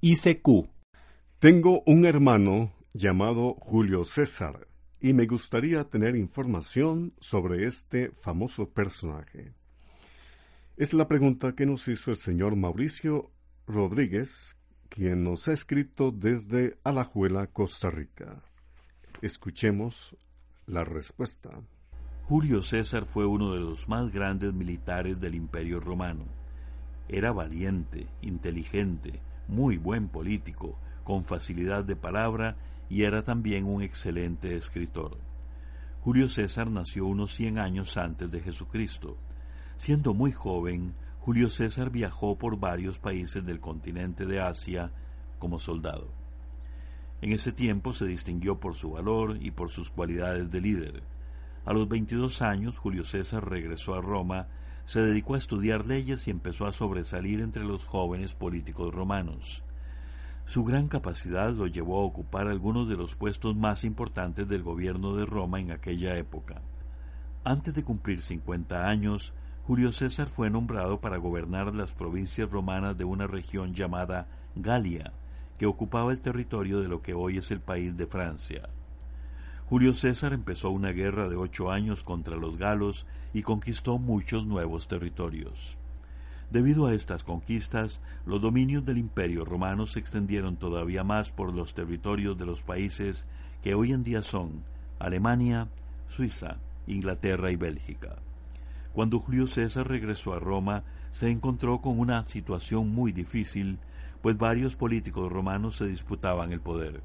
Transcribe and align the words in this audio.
ICQ. 0.00 0.70
Tengo 1.40 1.82
un 1.84 2.06
hermano 2.06 2.72
llamado 2.92 3.54
Julio 3.54 4.04
César 4.04 4.68
y 5.00 5.12
me 5.12 5.26
gustaría 5.26 5.82
tener 5.90 6.14
información 6.14 7.14
sobre 7.18 7.66
este 7.66 8.12
famoso 8.20 8.70
personaje. 8.70 9.54
Es 10.76 10.94
la 10.94 11.08
pregunta 11.08 11.56
que 11.56 11.66
nos 11.66 11.88
hizo 11.88 12.12
el 12.12 12.16
señor 12.16 12.54
Mauricio 12.54 13.32
Rodríguez, 13.66 14.56
quien 14.88 15.24
nos 15.24 15.48
ha 15.48 15.52
escrito 15.52 16.12
desde 16.12 16.78
Alajuela, 16.84 17.48
Costa 17.48 17.90
Rica. 17.90 18.44
Escuchemos 19.20 20.16
la 20.66 20.84
respuesta. 20.84 21.60
Julio 22.22 22.62
César 22.62 23.04
fue 23.04 23.26
uno 23.26 23.52
de 23.52 23.58
los 23.58 23.88
más 23.88 24.12
grandes 24.12 24.52
militares 24.54 25.18
del 25.18 25.34
Imperio 25.34 25.80
Romano. 25.80 26.24
Era 27.08 27.32
valiente, 27.32 28.06
inteligente, 28.22 29.22
muy 29.48 29.78
buen 29.78 30.08
político, 30.08 30.78
con 31.04 31.24
facilidad 31.24 31.84
de 31.84 31.96
palabra 31.96 32.56
y 32.88 33.02
era 33.02 33.22
también 33.22 33.64
un 33.64 33.82
excelente 33.82 34.56
escritor. 34.56 35.18
Julio 36.02 36.28
César 36.28 36.70
nació 36.70 37.06
unos 37.06 37.34
100 37.34 37.58
años 37.58 37.96
antes 37.96 38.30
de 38.30 38.40
Jesucristo. 38.40 39.16
Siendo 39.78 40.14
muy 40.14 40.32
joven, 40.32 40.94
Julio 41.20 41.50
César 41.50 41.90
viajó 41.90 42.38
por 42.38 42.58
varios 42.58 42.98
países 42.98 43.44
del 43.44 43.60
continente 43.60 44.24
de 44.24 44.40
Asia 44.40 44.92
como 45.38 45.58
soldado. 45.58 46.08
En 47.20 47.32
ese 47.32 47.52
tiempo 47.52 47.92
se 47.92 48.06
distinguió 48.06 48.60
por 48.60 48.76
su 48.76 48.92
valor 48.92 49.38
y 49.40 49.50
por 49.50 49.70
sus 49.70 49.90
cualidades 49.90 50.50
de 50.50 50.60
líder. 50.60 51.02
A 51.64 51.72
los 51.72 51.88
22 51.88 52.42
años, 52.42 52.78
Julio 52.78 53.04
César 53.04 53.48
regresó 53.48 53.94
a 53.94 54.00
Roma, 54.00 54.46
se 54.88 55.02
dedicó 55.02 55.34
a 55.34 55.38
estudiar 55.38 55.84
leyes 55.84 56.26
y 56.26 56.30
empezó 56.30 56.66
a 56.66 56.72
sobresalir 56.72 57.42
entre 57.42 57.62
los 57.62 57.84
jóvenes 57.84 58.34
políticos 58.34 58.94
romanos. 58.94 59.62
Su 60.46 60.64
gran 60.64 60.88
capacidad 60.88 61.52
lo 61.52 61.66
llevó 61.66 62.00
a 62.00 62.06
ocupar 62.06 62.48
algunos 62.48 62.88
de 62.88 62.96
los 62.96 63.14
puestos 63.14 63.54
más 63.54 63.84
importantes 63.84 64.48
del 64.48 64.62
gobierno 64.62 65.14
de 65.14 65.26
Roma 65.26 65.60
en 65.60 65.72
aquella 65.72 66.16
época. 66.16 66.62
Antes 67.44 67.74
de 67.74 67.84
cumplir 67.84 68.22
50 68.22 68.88
años, 68.88 69.34
Julio 69.66 69.92
César 69.92 70.28
fue 70.30 70.48
nombrado 70.48 71.02
para 71.02 71.18
gobernar 71.18 71.74
las 71.74 71.92
provincias 71.92 72.50
romanas 72.50 72.96
de 72.96 73.04
una 73.04 73.26
región 73.26 73.74
llamada 73.74 74.26
Galia, 74.54 75.12
que 75.58 75.66
ocupaba 75.66 76.12
el 76.12 76.20
territorio 76.20 76.80
de 76.80 76.88
lo 76.88 77.02
que 77.02 77.12
hoy 77.12 77.36
es 77.36 77.50
el 77.50 77.60
país 77.60 77.94
de 77.98 78.06
Francia. 78.06 78.70
Julio 79.68 79.92
César 79.92 80.32
empezó 80.32 80.70
una 80.70 80.92
guerra 80.92 81.28
de 81.28 81.36
ocho 81.36 81.70
años 81.70 82.02
contra 82.02 82.36
los 82.36 82.56
galos 82.56 83.04
y 83.34 83.42
conquistó 83.42 83.98
muchos 83.98 84.46
nuevos 84.46 84.88
territorios. 84.88 85.76
Debido 86.50 86.86
a 86.86 86.94
estas 86.94 87.22
conquistas, 87.22 88.00
los 88.24 88.40
dominios 88.40 88.86
del 88.86 88.96
imperio 88.96 89.44
romano 89.44 89.86
se 89.86 89.98
extendieron 89.98 90.56
todavía 90.56 91.04
más 91.04 91.30
por 91.30 91.52
los 91.52 91.74
territorios 91.74 92.38
de 92.38 92.46
los 92.46 92.62
países 92.62 93.26
que 93.62 93.74
hoy 93.74 93.92
en 93.92 94.04
día 94.04 94.22
son 94.22 94.64
Alemania, 94.98 95.68
Suiza, 96.08 96.56
Inglaterra 96.86 97.50
y 97.50 97.56
Bélgica. 97.56 98.16
Cuando 98.94 99.20
Julio 99.20 99.46
César 99.46 99.86
regresó 99.86 100.32
a 100.32 100.40
Roma, 100.40 100.82
se 101.12 101.28
encontró 101.28 101.82
con 101.82 102.00
una 102.00 102.24
situación 102.24 102.88
muy 102.88 103.12
difícil 103.12 103.78
pues 104.22 104.38
varios 104.38 104.76
políticos 104.76 105.30
romanos 105.30 105.76
se 105.76 105.86
disputaban 105.86 106.52
el 106.52 106.60
poder. 106.60 107.02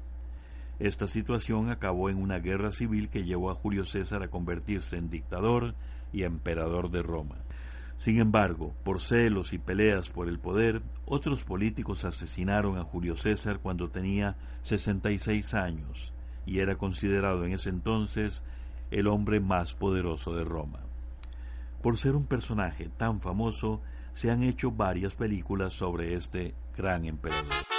Esta 0.78 1.06
situación 1.06 1.70
acabó 1.70 2.10
en 2.10 2.20
una 2.20 2.38
guerra 2.38 2.72
civil 2.72 3.08
que 3.08 3.24
llevó 3.24 3.50
a 3.50 3.54
Julio 3.54 3.84
César 3.84 4.22
a 4.22 4.28
convertirse 4.28 4.96
en 4.96 5.08
dictador 5.08 5.74
y 6.12 6.24
emperador 6.24 6.90
de 6.90 7.02
Roma. 7.02 7.36
Sin 7.98 8.18
embargo, 8.18 8.74
por 8.82 9.00
celos 9.00 9.52
y 9.52 9.58
peleas 9.58 10.08
por 10.08 10.28
el 10.28 10.38
poder, 10.38 10.82
otros 11.06 11.44
políticos 11.44 12.04
asesinaron 12.04 12.76
a 12.76 12.84
Julio 12.84 13.16
César 13.16 13.60
cuando 13.60 13.88
tenía 13.88 14.36
66 14.62 15.54
años 15.54 16.12
y 16.44 16.58
era 16.58 16.76
considerado 16.76 17.44
en 17.44 17.52
ese 17.52 17.70
entonces 17.70 18.42
el 18.90 19.06
hombre 19.06 19.40
más 19.40 19.74
poderoso 19.74 20.34
de 20.34 20.44
Roma. 20.44 20.80
Por 21.82 21.98
ser 21.98 22.16
un 22.16 22.26
personaje 22.26 22.90
tan 22.96 23.20
famoso, 23.20 23.80
se 24.14 24.30
han 24.30 24.42
hecho 24.42 24.70
varias 24.70 25.14
películas 25.14 25.74
sobre 25.74 26.14
este 26.14 26.54
gran 26.76 27.04
emperador. 27.04 27.73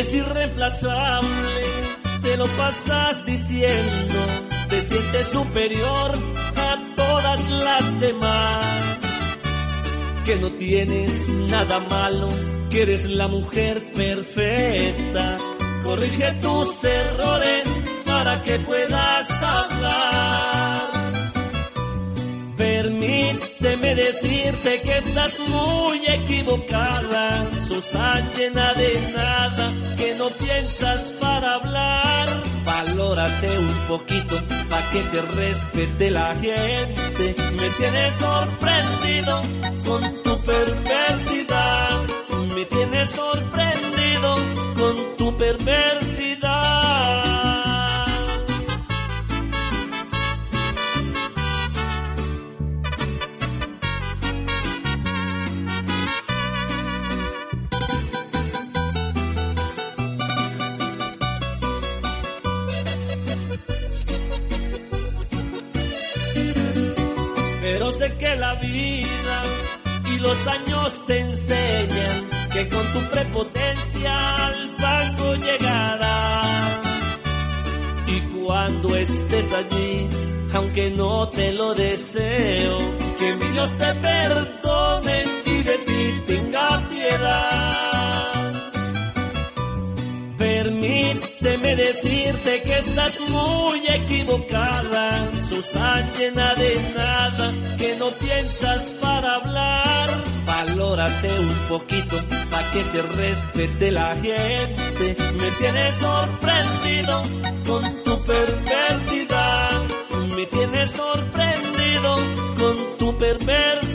Eres 0.00 0.14
irreemplazable, 0.14 1.60
te 2.22 2.36
lo 2.38 2.46
pasas 2.46 3.26
diciendo, 3.26 4.14
te 4.70 4.80
sientes 4.80 5.26
superior 5.26 6.12
a 6.56 6.94
todas 6.96 7.50
las 7.50 8.00
demás 8.00 8.64
que 10.24 10.36
no 10.36 10.52
tienes 10.52 11.28
nada 11.50 11.80
malo, 11.80 12.30
que 12.70 12.80
eres 12.80 13.10
la 13.10 13.28
mujer 13.28 13.92
perfecta. 13.92 15.36
Corrige 15.84 16.32
tus 16.40 16.82
errores 16.82 17.64
para 18.06 18.42
que 18.42 18.58
puedas 18.58 19.42
hablar. 19.42 20.90
Permíteme 22.56 23.94
decirte 23.96 24.80
que 24.80 24.96
estás 24.96 25.38
muy 25.40 26.06
equivocada. 26.06 27.59
Sos 27.70 27.88
tan 27.90 28.32
llena 28.34 28.74
de 28.74 29.12
nada 29.14 29.72
que 29.96 30.16
no 30.16 30.28
piensas 30.30 31.02
para 31.20 31.54
hablar. 31.54 32.42
Valórate 32.64 33.58
un 33.58 33.74
poquito 33.86 34.34
para 34.68 34.90
que 34.90 35.00
te 35.12 35.22
respete 35.22 36.10
la 36.10 36.34
gente. 36.34 37.36
Me 37.58 37.68
tienes 37.78 38.14
sorprendido 38.14 39.42
con 39.86 40.02
tu 40.24 40.36
perversidad. 40.40 42.02
Me 42.56 42.64
tienes 42.64 43.10
sorprendido 43.10 44.34
con 44.76 45.16
tu 45.16 45.36
perversidad. 45.36 46.89
Pero 67.72 67.92
sé 67.92 68.12
que 68.18 68.34
la 68.34 68.54
vida 68.54 69.42
y 70.12 70.18
los 70.18 70.46
años 70.48 71.06
te 71.06 71.20
enseñan 71.20 72.28
que 72.52 72.68
con 72.68 72.84
tu 72.92 73.00
prepotencia 73.10 74.34
al 74.46 74.76
fango 74.76 75.34
llegarás. 75.36 76.80
Y 78.08 78.20
cuando 78.42 78.96
estés 78.96 79.52
allí, 79.52 80.08
aunque 80.52 80.90
no 80.90 81.28
te 81.30 81.52
lo 81.52 81.72
deseo, 81.72 82.76
que 83.20 83.34
mi 83.36 83.46
Dios 83.52 83.70
te 83.78 83.94
perdone 83.94 85.24
y 85.46 85.62
de 85.62 85.78
ti 85.86 86.22
tenga 86.26 86.88
piedad. 86.90 88.32
Permíteme 90.38 91.76
decirte 91.76 92.62
que 92.62 92.78
estás 92.78 93.20
muy 93.28 93.86
equivocada, 93.86 95.24
tan 95.68 96.12
llena 96.16 96.54
de 96.54 96.74
nada 96.96 97.52
que 97.78 97.96
no 97.96 98.10
piensas 98.10 98.82
para 99.00 99.36
hablar. 99.36 100.24
Valórate 100.46 101.28
un 101.38 101.54
poquito 101.68 102.16
para 102.50 102.70
que 102.72 102.82
te 102.84 103.02
respete 103.02 103.90
la 103.90 104.14
gente. 104.16 105.16
Me 105.40 105.50
tienes 105.58 105.96
sorprendido 105.96 107.22
con 107.66 107.82
tu 108.04 108.24
perversidad. 108.24 109.82
Me 110.36 110.46
tienes 110.46 110.90
sorprendido 110.90 112.16
con 112.58 112.76
tu 112.98 113.18
perversidad. 113.18 113.89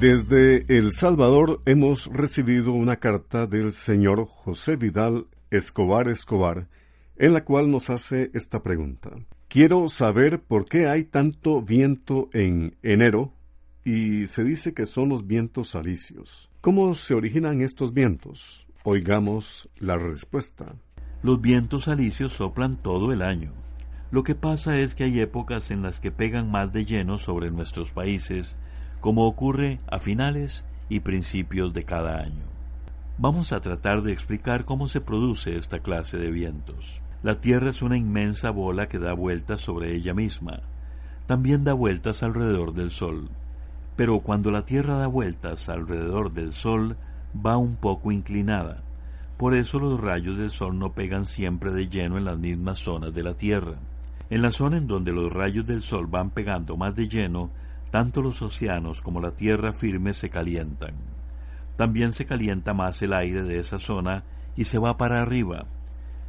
Desde 0.00 0.66
El 0.68 0.92
Salvador 0.92 1.62
hemos 1.64 2.04
recibido 2.12 2.72
una 2.72 2.96
carta 2.96 3.46
del 3.46 3.72
señor 3.72 4.26
José 4.26 4.76
Vidal 4.76 5.26
Escobar 5.50 6.08
Escobar, 6.08 6.68
en 7.16 7.32
la 7.32 7.44
cual 7.44 7.70
nos 7.70 7.88
hace 7.88 8.30
esta 8.34 8.62
pregunta. 8.62 9.12
Quiero 9.48 9.88
saber 9.88 10.42
por 10.42 10.66
qué 10.66 10.86
hay 10.86 11.04
tanto 11.04 11.62
viento 11.62 12.28
en 12.34 12.76
enero 12.82 13.32
y 13.84 14.26
se 14.26 14.44
dice 14.44 14.74
que 14.74 14.84
son 14.84 15.08
los 15.08 15.26
vientos 15.26 15.74
alisios. 15.74 16.50
¿Cómo 16.60 16.94
se 16.94 17.14
originan 17.14 17.62
estos 17.62 17.94
vientos? 17.94 18.66
Oigamos 18.82 19.70
la 19.78 19.96
respuesta. 19.96 20.74
Los 21.22 21.40
vientos 21.40 21.88
alisios 21.88 22.32
soplan 22.32 22.76
todo 22.76 23.14
el 23.14 23.22
año. 23.22 23.54
Lo 24.10 24.24
que 24.24 24.34
pasa 24.34 24.78
es 24.78 24.94
que 24.94 25.04
hay 25.04 25.20
épocas 25.20 25.70
en 25.70 25.80
las 25.80 26.00
que 26.00 26.10
pegan 26.10 26.50
más 26.50 26.70
de 26.74 26.84
lleno 26.84 27.16
sobre 27.16 27.50
nuestros 27.50 27.92
países 27.92 28.56
como 29.06 29.28
ocurre 29.28 29.78
a 29.86 30.00
finales 30.00 30.66
y 30.88 30.98
principios 30.98 31.72
de 31.72 31.84
cada 31.84 32.18
año. 32.22 32.42
Vamos 33.18 33.52
a 33.52 33.60
tratar 33.60 34.02
de 34.02 34.12
explicar 34.12 34.64
cómo 34.64 34.88
se 34.88 35.00
produce 35.00 35.56
esta 35.56 35.78
clase 35.78 36.18
de 36.18 36.32
vientos. 36.32 37.00
La 37.22 37.40
Tierra 37.40 37.70
es 37.70 37.82
una 37.82 37.96
inmensa 37.96 38.50
bola 38.50 38.88
que 38.88 38.98
da 38.98 39.12
vueltas 39.12 39.60
sobre 39.60 39.94
ella 39.94 40.12
misma. 40.12 40.58
También 41.28 41.62
da 41.62 41.72
vueltas 41.72 42.24
alrededor 42.24 42.74
del 42.74 42.90
Sol. 42.90 43.28
Pero 43.94 44.18
cuando 44.18 44.50
la 44.50 44.66
Tierra 44.66 44.96
da 44.96 45.06
vueltas 45.06 45.68
alrededor 45.68 46.32
del 46.32 46.52
Sol, 46.52 46.96
va 47.32 47.56
un 47.56 47.76
poco 47.76 48.10
inclinada. 48.10 48.82
Por 49.36 49.54
eso 49.54 49.78
los 49.78 50.00
rayos 50.00 50.36
del 50.36 50.50
Sol 50.50 50.80
no 50.80 50.94
pegan 50.94 51.26
siempre 51.26 51.70
de 51.70 51.88
lleno 51.88 52.18
en 52.18 52.24
las 52.24 52.40
mismas 52.40 52.78
zonas 52.78 53.14
de 53.14 53.22
la 53.22 53.34
Tierra. 53.34 53.76
En 54.30 54.42
la 54.42 54.50
zona 54.50 54.78
en 54.78 54.88
donde 54.88 55.12
los 55.12 55.32
rayos 55.32 55.64
del 55.64 55.82
Sol 55.82 56.08
van 56.08 56.30
pegando 56.30 56.76
más 56.76 56.96
de 56.96 57.06
lleno, 57.06 57.52
tanto 57.90 58.22
los 58.22 58.42
océanos 58.42 59.00
como 59.00 59.20
la 59.20 59.32
tierra 59.32 59.72
firme 59.72 60.14
se 60.14 60.30
calientan. 60.30 60.94
También 61.76 62.12
se 62.12 62.26
calienta 62.26 62.74
más 62.74 63.00
el 63.02 63.12
aire 63.12 63.42
de 63.42 63.60
esa 63.60 63.78
zona 63.78 64.24
y 64.56 64.64
se 64.64 64.78
va 64.78 64.96
para 64.96 65.22
arriba. 65.22 65.66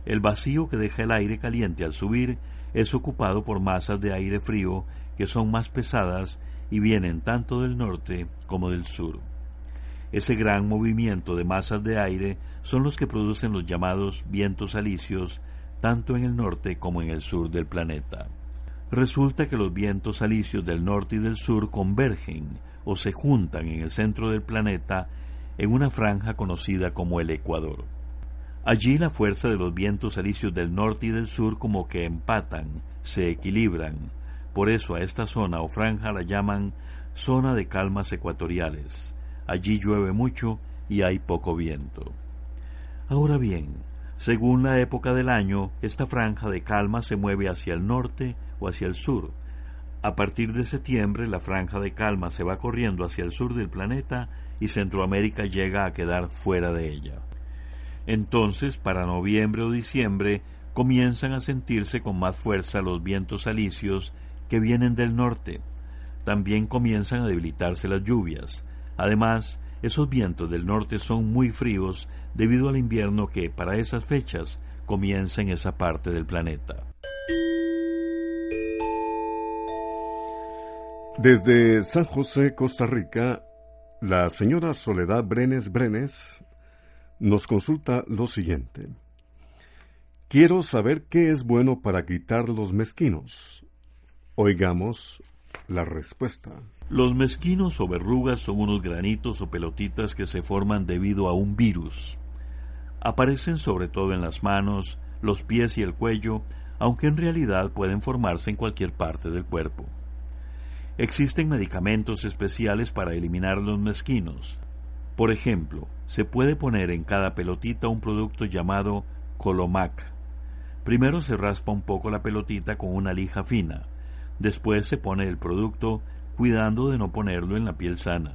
El 0.06 0.20
vacío 0.20 0.70
que 0.70 0.78
deja 0.78 1.04
el 1.04 1.12
aire 1.12 1.40
caliente 1.40 1.84
al 1.84 1.94
subir 1.94 2.38
es 2.74 2.94
ocupado 2.94 3.44
por 3.44 3.60
masas 3.60 4.00
de 4.00 4.14
aire 4.14 4.40
frío 4.40 4.86
que 5.18 5.28
son 5.28 5.50
más 5.50 5.70
pesadas 5.70 6.40
y 6.70 6.80
vienen 6.80 7.22
tanto 7.22 7.62
del 7.62 7.78
norte 7.78 8.28
como 8.46 8.70
del 8.70 8.86
sur. 8.86 9.20
Ese 10.12 10.36
gran 10.36 10.68
movimiento 10.68 11.36
de 11.36 11.44
masas 11.44 11.84
de 11.84 12.00
aire 12.00 12.38
son 12.62 12.84
los 12.84 12.96
que 12.96 13.08
producen 13.08 13.52
los 13.52 13.66
llamados 13.66 14.24
vientos 14.30 14.76
alisios 14.76 15.42
tanto 15.82 16.16
en 16.16 16.24
el 16.24 16.36
norte 16.36 16.78
como 16.78 17.02
en 17.02 17.10
el 17.10 17.22
sur 17.22 17.50
del 17.50 17.66
planeta 17.66 18.28
resulta 18.92 19.48
que 19.50 19.58
los 19.58 19.74
vientos 19.74 20.22
alisios 20.22 20.66
del 20.66 20.84
norte 20.84 21.18
y 21.18 21.20
del 21.20 21.38
sur 21.38 21.70
convergen 21.70 22.60
o 22.86 22.96
se 22.96 23.12
juntan 23.12 23.68
en 23.68 23.82
el 23.82 23.92
centro 23.92 24.30
del 24.30 24.42
planeta 24.42 25.10
en 25.58 25.74
una 25.74 25.90
franja 25.90 26.36
conocida 26.36 26.94
como 26.94 27.20
el 27.20 27.30
Ecuador. 27.30 27.86
Allí 28.64 28.98
la 28.98 29.10
fuerza 29.10 29.50
de 29.50 29.56
los 29.56 29.74
vientos 29.74 30.18
alisios 30.18 30.54
del 30.54 30.74
norte 30.74 31.08
y 31.08 31.10
del 31.10 31.28
sur 31.28 31.58
como 31.58 31.88
que 31.88 32.06
empatan, 32.06 32.82
se 33.02 33.30
equilibran. 33.30 34.12
Por 34.54 34.70
eso 34.70 34.96
a 34.96 35.02
esta 35.02 35.28
zona 35.28 35.62
o 35.62 35.68
franja 35.68 36.12
la 36.12 36.22
llaman 36.22 36.74
zona 37.14 37.54
de 37.54 37.68
calmas 37.68 38.12
ecuatoriales. 38.12 39.16
Allí 39.48 39.80
llueve 39.80 40.12
mucho 40.12 40.60
y 40.90 41.02
hay 41.02 41.20
poco 41.20 41.56
viento. 41.56 42.12
Ahora 43.10 43.38
bien, 43.38 43.76
según 44.18 44.64
la 44.64 44.80
época 44.80 45.14
del 45.14 45.30
año, 45.30 45.72
esta 45.82 46.06
franja 46.06 46.50
de 46.50 46.62
calma 46.62 47.02
se 47.02 47.16
mueve 47.16 47.50
hacia 47.50 47.74
el 47.74 47.86
norte 47.86 48.36
o 48.60 48.68
hacia 48.68 48.88
el 48.88 48.96
sur. 48.96 49.32
A 50.02 50.16
partir 50.16 50.54
de 50.54 50.66
septiembre, 50.66 51.28
la 51.28 51.40
franja 51.40 51.80
de 51.80 51.94
calma 51.94 52.30
se 52.32 52.44
va 52.44 52.60
corriendo 52.60 53.04
hacia 53.04 53.24
el 53.24 53.32
sur 53.32 53.54
del 53.56 53.70
planeta 53.70 54.30
y 54.60 54.68
Centroamérica 54.70 55.46
llega 55.46 55.86
a 55.86 55.94
quedar 55.94 56.30
fuera 56.30 56.72
de 56.72 56.90
ella. 56.92 57.22
Entonces, 58.06 58.78
para 58.78 59.06
noviembre 59.06 59.64
o 59.64 59.72
diciembre, 59.72 60.42
comienzan 60.74 61.34
a 61.34 61.40
sentirse 61.40 62.02
con 62.02 62.20
más 62.20 62.36
fuerza 62.36 62.82
los 62.82 63.04
vientos 63.04 63.48
alisios 63.48 64.14
que 64.50 64.60
vienen 64.60 64.96
del 64.96 65.16
norte. 65.16 65.62
También 66.24 66.68
comienzan 66.68 67.24
a 67.24 67.28
debilitarse 67.28 67.88
las 67.88 68.04
lluvias. 68.04 68.64
Además, 68.96 69.60
esos 69.82 70.10
vientos 70.10 70.50
del 70.50 70.66
norte 70.66 71.00
son 71.00 71.32
muy 71.32 71.52
fríos 71.52 72.08
debido 72.34 72.70
al 72.70 72.78
invierno 72.78 73.28
que 73.28 73.50
para 73.50 73.78
esas 73.78 74.06
fechas 74.06 74.60
comienza 74.86 75.42
en 75.42 75.50
esa 75.50 75.78
parte 75.78 76.12
del 76.12 76.26
planeta. 76.26 76.84
Desde 81.18 81.82
San 81.82 82.06
José, 82.06 82.54
Costa 82.54 82.86
Rica, 82.86 83.42
la 84.02 84.30
señora 84.30 84.76
Soledad 84.76 85.24
Brenes 85.24 85.72
Brenes 85.72 86.44
nos 87.20 87.48
consulta 87.48 88.04
lo 88.08 88.28
siguiente. 88.28 88.88
Quiero 90.28 90.62
saber 90.62 91.06
qué 91.06 91.32
es 91.32 91.44
bueno 91.44 91.82
para 91.82 92.06
quitar 92.06 92.50
los 92.50 92.72
mezquinos. 92.72 93.66
Oigamos 94.36 95.24
la 95.68 95.86
respuesta. 95.86 96.52
Los 96.88 97.16
mezquinos 97.16 97.82
o 97.82 97.88
verrugas 97.88 98.40
son 98.42 98.62
unos 98.62 98.84
granitos 98.84 99.42
o 99.42 99.50
pelotitas 99.50 100.14
que 100.14 100.28
se 100.28 100.44
forman 100.44 100.86
debido 100.86 101.30
a 101.30 101.34
un 101.34 101.56
virus. 101.56 102.20
Aparecen 103.02 103.58
sobre 103.58 103.88
todo 103.88 104.14
en 104.14 104.22
las 104.22 104.44
manos, 104.44 105.00
los 105.24 105.42
pies 105.42 105.80
y 105.80 105.82
el 105.82 105.96
cuello, 105.96 106.44
aunque 106.78 107.08
en 107.08 107.18
realidad 107.18 107.72
pueden 107.72 108.04
formarse 108.04 108.52
en 108.52 108.56
cualquier 108.56 108.94
parte 108.94 109.32
del 109.32 109.46
cuerpo. 109.46 109.84
Existen 111.00 111.48
medicamentos 111.48 112.26
especiales 112.26 112.90
para 112.90 113.14
eliminar 113.14 113.60
los 113.60 113.78
mezquinos. 113.78 114.58
Por 115.16 115.30
ejemplo, 115.30 115.88
se 116.08 116.26
puede 116.26 116.56
poner 116.56 116.90
en 116.90 117.04
cada 117.04 117.36
pelotita 117.36 117.88
un 117.88 118.02
producto 118.02 118.46
llamado 118.46 119.06
Colomac. 119.38 120.12
Primero 120.84 121.22
se 121.22 121.38
raspa 121.38 121.72
un 121.72 121.84
poco 121.84 122.10
la 122.10 122.24
pelotita 122.24 122.80
con 122.80 122.96
una 122.96 123.14
lija 123.14 123.44
fina. 123.44 123.84
Después 124.40 124.88
se 124.88 124.98
pone 124.98 125.28
el 125.28 125.38
producto 125.38 126.02
cuidando 126.36 126.90
de 126.90 126.98
no 126.98 127.12
ponerlo 127.12 127.58
en 127.58 127.66
la 127.66 127.78
piel 127.78 128.00
sana. 128.00 128.34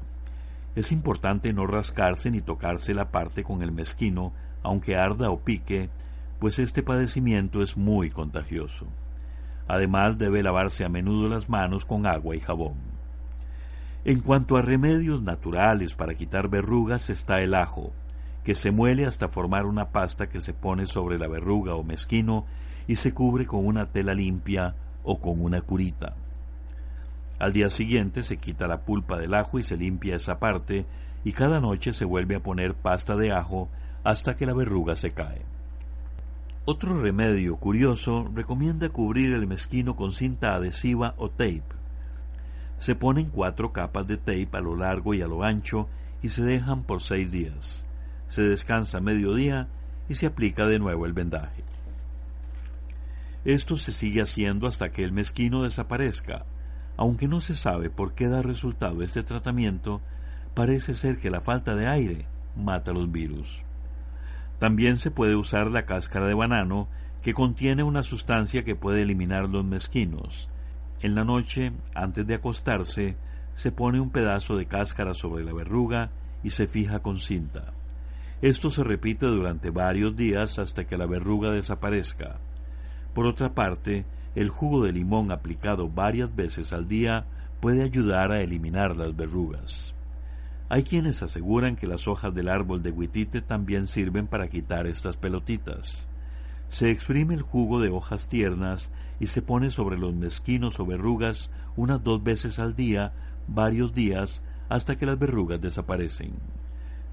Es 0.77 0.93
importante 0.93 1.53
no 1.53 1.67
rascarse 1.67 2.31
ni 2.31 2.43
tocarse 2.43 2.95
la 2.95 3.11
parte 3.11 3.43
con 3.43 3.63
el 3.63 3.73
mezquino, 3.73 4.33
aunque 4.63 4.95
arda 4.95 5.31
o 5.31 5.41
pique, 5.41 5.91
pues 6.39 6.61
este 6.61 6.85
padecimiento 6.85 7.61
es 7.61 7.77
muy 7.77 8.09
contagioso. 8.11 8.87
Además 9.69 10.19
debe 10.19 10.43
lavarse 10.43 10.85
a 10.85 10.89
menudo 10.89 11.29
las 11.29 11.49
manos 11.49 11.85
con 11.85 12.07
agua 12.07 12.37
y 12.37 12.41
jabón. 12.41 12.75
En 14.05 14.21
cuanto 14.21 14.57
a 14.57 14.63
remedios 14.63 15.23
naturales 15.23 15.95
para 15.95 16.15
quitar 16.15 16.49
verrugas 16.49 17.09
está 17.09 17.41
el 17.41 17.55
ajo, 17.55 17.93
que 18.45 18.55
se 18.55 18.73
muele 18.73 19.07
hasta 19.07 19.29
formar 19.29 19.67
una 19.67 19.91
pasta 19.91 20.29
que 20.29 20.41
se 20.41 20.53
pone 20.53 20.87
sobre 20.87 21.19
la 21.19 21.29
verruga 21.29 21.75
o 21.75 21.85
mezquino 21.85 22.45
y 22.89 22.97
se 22.97 23.15
cubre 23.15 23.47
con 23.47 23.65
una 23.65 23.87
tela 23.87 24.15
limpia 24.15 24.75
o 25.05 25.21
con 25.21 25.41
una 25.41 25.61
curita. 25.61 26.17
Al 27.39 27.53
día 27.53 27.71
siguiente 27.71 28.23
se 28.23 28.37
quita 28.39 28.67
la 28.67 28.81
pulpa 28.81 29.19
del 29.19 29.35
ajo 29.35 29.59
y 29.59 29.63
se 29.63 29.77
limpia 29.77 30.17
esa 30.17 30.39
parte 30.39 30.87
y 31.25 31.33
cada 31.33 31.61
noche 31.61 31.93
se 31.93 32.05
vuelve 32.05 32.37
a 32.37 32.43
poner 32.43 32.75
pasta 32.75 33.17
de 33.17 33.33
ajo 33.33 33.69
hasta 34.05 34.37
que 34.37 34.47
la 34.47 34.55
verruga 34.55 34.97
se 34.97 35.13
cae. 35.13 35.43
Otro 36.65 37.01
remedio 37.01 37.57
curioso 37.57 38.31
recomienda 38.35 38.89
cubrir 38.89 39.35
el 39.35 39.47
mezquino 39.47 39.97
con 39.97 40.13
cinta 40.13 40.55
adhesiva 40.55 41.15
o 41.17 41.29
tape. 41.29 41.63
Se 42.79 42.95
ponen 42.95 43.31
cuatro 43.31 43.73
capas 43.73 44.07
de 44.07 44.17
tape 44.17 44.49
a 44.53 44.61
lo 44.61 44.77
largo 44.77 45.15
y 45.15 45.23
a 45.23 45.27
lo 45.27 45.43
ancho 45.43 45.89
y 46.23 46.29
se 46.29 46.43
dejan 46.43 46.85
por 46.85 47.03
seis 47.03 47.31
días. 47.31 47.85
Se 48.29 48.43
descansa 48.43 49.01
medio 49.01 49.35
día 49.35 49.69
y 50.09 50.15
se 50.15 50.27
aplica 50.27 50.67
de 50.67 50.79
nuevo 50.79 51.07
el 51.07 51.13
vendaje. 51.13 51.65
Esto 53.45 53.77
se 53.77 53.93
sigue 53.93 54.23
haciendo 54.23 54.67
hasta 54.67 54.91
que 54.91 55.03
el 55.03 55.13
mezquino 55.13 55.65
desaparezca 55.65 56.45
aunque 56.97 57.29
no 57.29 57.41
se 57.41 57.55
sabe 57.55 57.91
por 57.91 58.15
qué 58.15 58.29
da 58.29 58.43
resultado 58.43 59.03
este 59.03 59.23
tratamiento, 59.23 60.01
parece 60.55 60.95
ser 60.95 61.19
que 61.19 61.31
la 61.31 61.41
falta 61.41 61.75
de 61.75 61.89
aire 61.89 62.27
mata 62.57 62.93
los 62.93 63.11
virus. 63.11 63.63
También 64.63 64.97
se 64.97 65.11
puede 65.11 65.35
usar 65.35 65.73
la 65.73 65.87
cáscara 65.87 66.29
de 66.29 66.35
banano, 66.35 66.87
que 67.21 67.35
contiene 67.35 67.83
una 67.83 68.05
sustancia 68.05 68.63
que 68.63 68.77
puede 68.77 69.03
eliminar 69.03 69.49
los 69.49 69.65
mezquinos. 69.65 70.49
En 71.01 71.17
la 71.17 71.25
noche, 71.25 71.73
antes 71.97 72.25
de 72.29 72.37
acostarse, 72.37 73.17
se 73.57 73.73
pone 73.73 73.99
un 73.99 74.11
pedazo 74.11 74.57
de 74.57 74.67
cáscara 74.67 75.15
sobre 75.15 75.43
la 75.43 75.53
verruga 75.53 76.13
y 76.45 76.51
se 76.51 76.69
fija 76.69 77.01
con 77.01 77.19
cinta. 77.19 77.73
Esto 78.41 78.71
se 78.71 78.85
repite 78.85 79.27
durante 79.27 79.71
varios 79.71 80.15
días 80.15 80.61
hasta 80.61 80.85
que 80.85 80.97
la 80.97 81.07
verruga 81.07 81.51
desaparezca. 81.51 82.39
Por 83.15 83.27
otra 83.27 83.55
parte, 83.55 84.07
el 84.37 84.49
jugo 84.49 84.85
de 84.85 84.93
limón 84.93 85.33
aplicado 85.33 85.89
varias 85.89 86.37
veces 86.37 86.73
al 86.73 86.87
día 86.87 87.27
puede 87.61 87.83
ayudar 87.83 88.31
a 88.31 88.43
eliminar 88.43 88.97
las 88.97 89.17
verrugas. 89.17 89.93
Hay 90.73 90.85
quienes 90.85 91.23
aseguran 91.23 91.77
que 91.77 91.87
las 91.87 92.09
hojas 92.09 92.35
del 92.35 92.49
árbol 92.49 92.83
de 92.83 92.93
huitite 92.93 93.43
también 93.43 93.87
sirven 93.87 94.27
para 94.27 94.49
quitar 94.49 94.87
estas 94.87 95.19
pelotitas. 95.19 96.09
Se 96.71 96.91
exprime 96.91 97.35
el 97.35 97.43
jugo 97.43 97.79
de 97.79 97.91
hojas 97.91 98.27
tiernas 98.27 98.91
y 99.21 99.27
se 99.27 99.43
pone 99.43 99.71
sobre 99.71 99.99
los 99.99 100.15
mezquinos 100.15 100.81
o 100.81 100.87
verrugas 100.87 101.51
unas 101.77 102.03
dos 102.03 102.25
veces 102.25 102.59
al 102.59 102.75
día, 102.75 103.13
varios 103.49 103.93
días, 103.93 104.41
hasta 104.71 104.97
que 104.97 105.05
las 105.05 105.19
verrugas 105.19 105.61
desaparecen. 105.61 106.33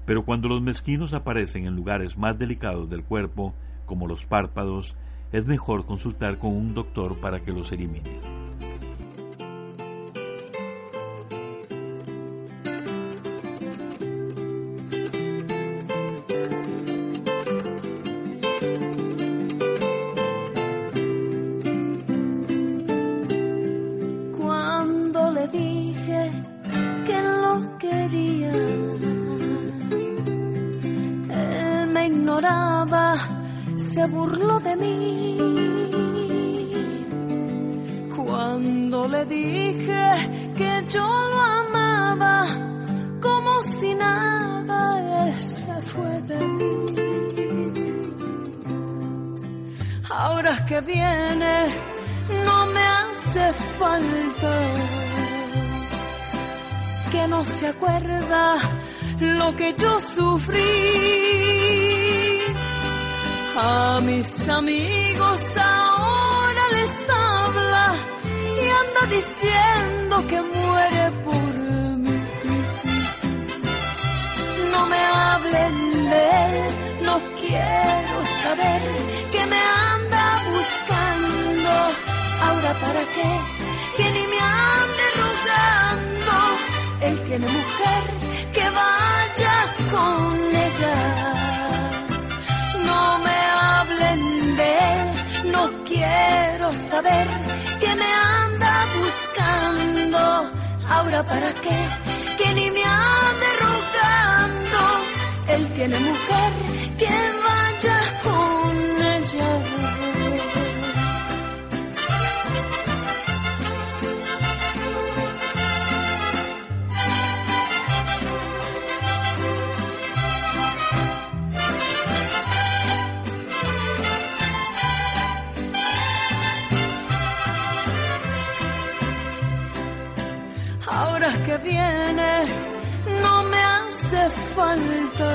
Pero 0.06 0.24
cuando 0.24 0.48
los 0.48 0.62
mezquinos 0.62 1.12
aparecen 1.12 1.66
en 1.66 1.76
lugares 1.76 2.16
más 2.16 2.38
delicados 2.38 2.88
del 2.88 3.04
cuerpo, 3.04 3.52
como 3.84 4.06
los 4.06 4.24
párpados, 4.24 4.96
es 5.32 5.44
mejor 5.44 5.84
consultar 5.84 6.38
con 6.38 6.56
un 6.56 6.72
doctor 6.72 7.14
para 7.20 7.42
que 7.42 7.52
los 7.52 7.70
elimine. 7.72 8.39
Dije 39.60 40.06
que 40.58 40.72
yo 40.94 41.06
lo 41.32 41.40
amaba, 41.62 42.36
como 43.26 43.52
si 43.76 43.94
nada, 43.94 44.80
él 45.22 45.40
se 45.40 45.74
fue 45.90 46.12
de 46.30 46.40
mí. 46.58 46.74
Ahora 50.22 50.54
que 50.68 50.78
viene, 50.92 51.54
no 52.46 52.58
me 52.74 52.84
hace 53.00 53.44
falta 53.78 54.54
que 57.12 57.22
no 57.32 57.40
se 57.44 57.66
acuerda 57.74 58.42
lo 59.38 59.48
que 59.58 59.68
yo 59.82 59.92
sufrí 60.00 60.70
a 63.56 64.00
mis 64.08 64.48
amigos 64.48 65.40
ahora 65.56 65.79
diciendo 69.10 70.14
que 70.28 70.40
muere 70.40 71.04
por 71.24 71.54
mí. 72.04 72.18
No 74.72 74.86
me 74.92 75.02
hablen 75.26 75.74
de 76.12 76.22
él, 76.46 76.56
no 77.08 77.14
quiero 77.40 78.16
saber 78.44 78.82
que 79.32 79.42
me 79.52 79.60
anda 79.92 80.24
buscando. 80.54 81.72
Ahora 82.46 82.72
para 82.84 83.02
qué, 83.16 83.30
que 83.96 84.06
ni 84.16 84.24
me 84.32 84.40
ande 84.78 85.04
rogando. 85.22 86.36
Él 87.06 87.16
tiene 87.26 87.46
mujer, 87.46 88.02
que 88.56 88.66
vaya 88.80 89.56
con 89.92 90.56
ella 90.66 91.40
no 92.86 93.18
me 93.18 93.38
hablen 93.70 94.56
de 94.56 94.70
él, 94.92 95.52
no 95.52 95.84
quiero 95.84 96.72
saber 96.72 97.39
Ahora 101.12 101.24
para 101.24 101.52
qué, 101.54 101.88
que 102.38 102.54
ni 102.54 102.70
me 102.70 102.84
ande 102.84 103.48
rogando. 103.64 104.82
Él 105.48 105.72
tiene 105.72 105.98
mujer 105.98 106.52
que 106.98 107.39
no 133.22 133.42
me 133.44 133.58
hace 133.58 134.30
falta. 134.54 135.30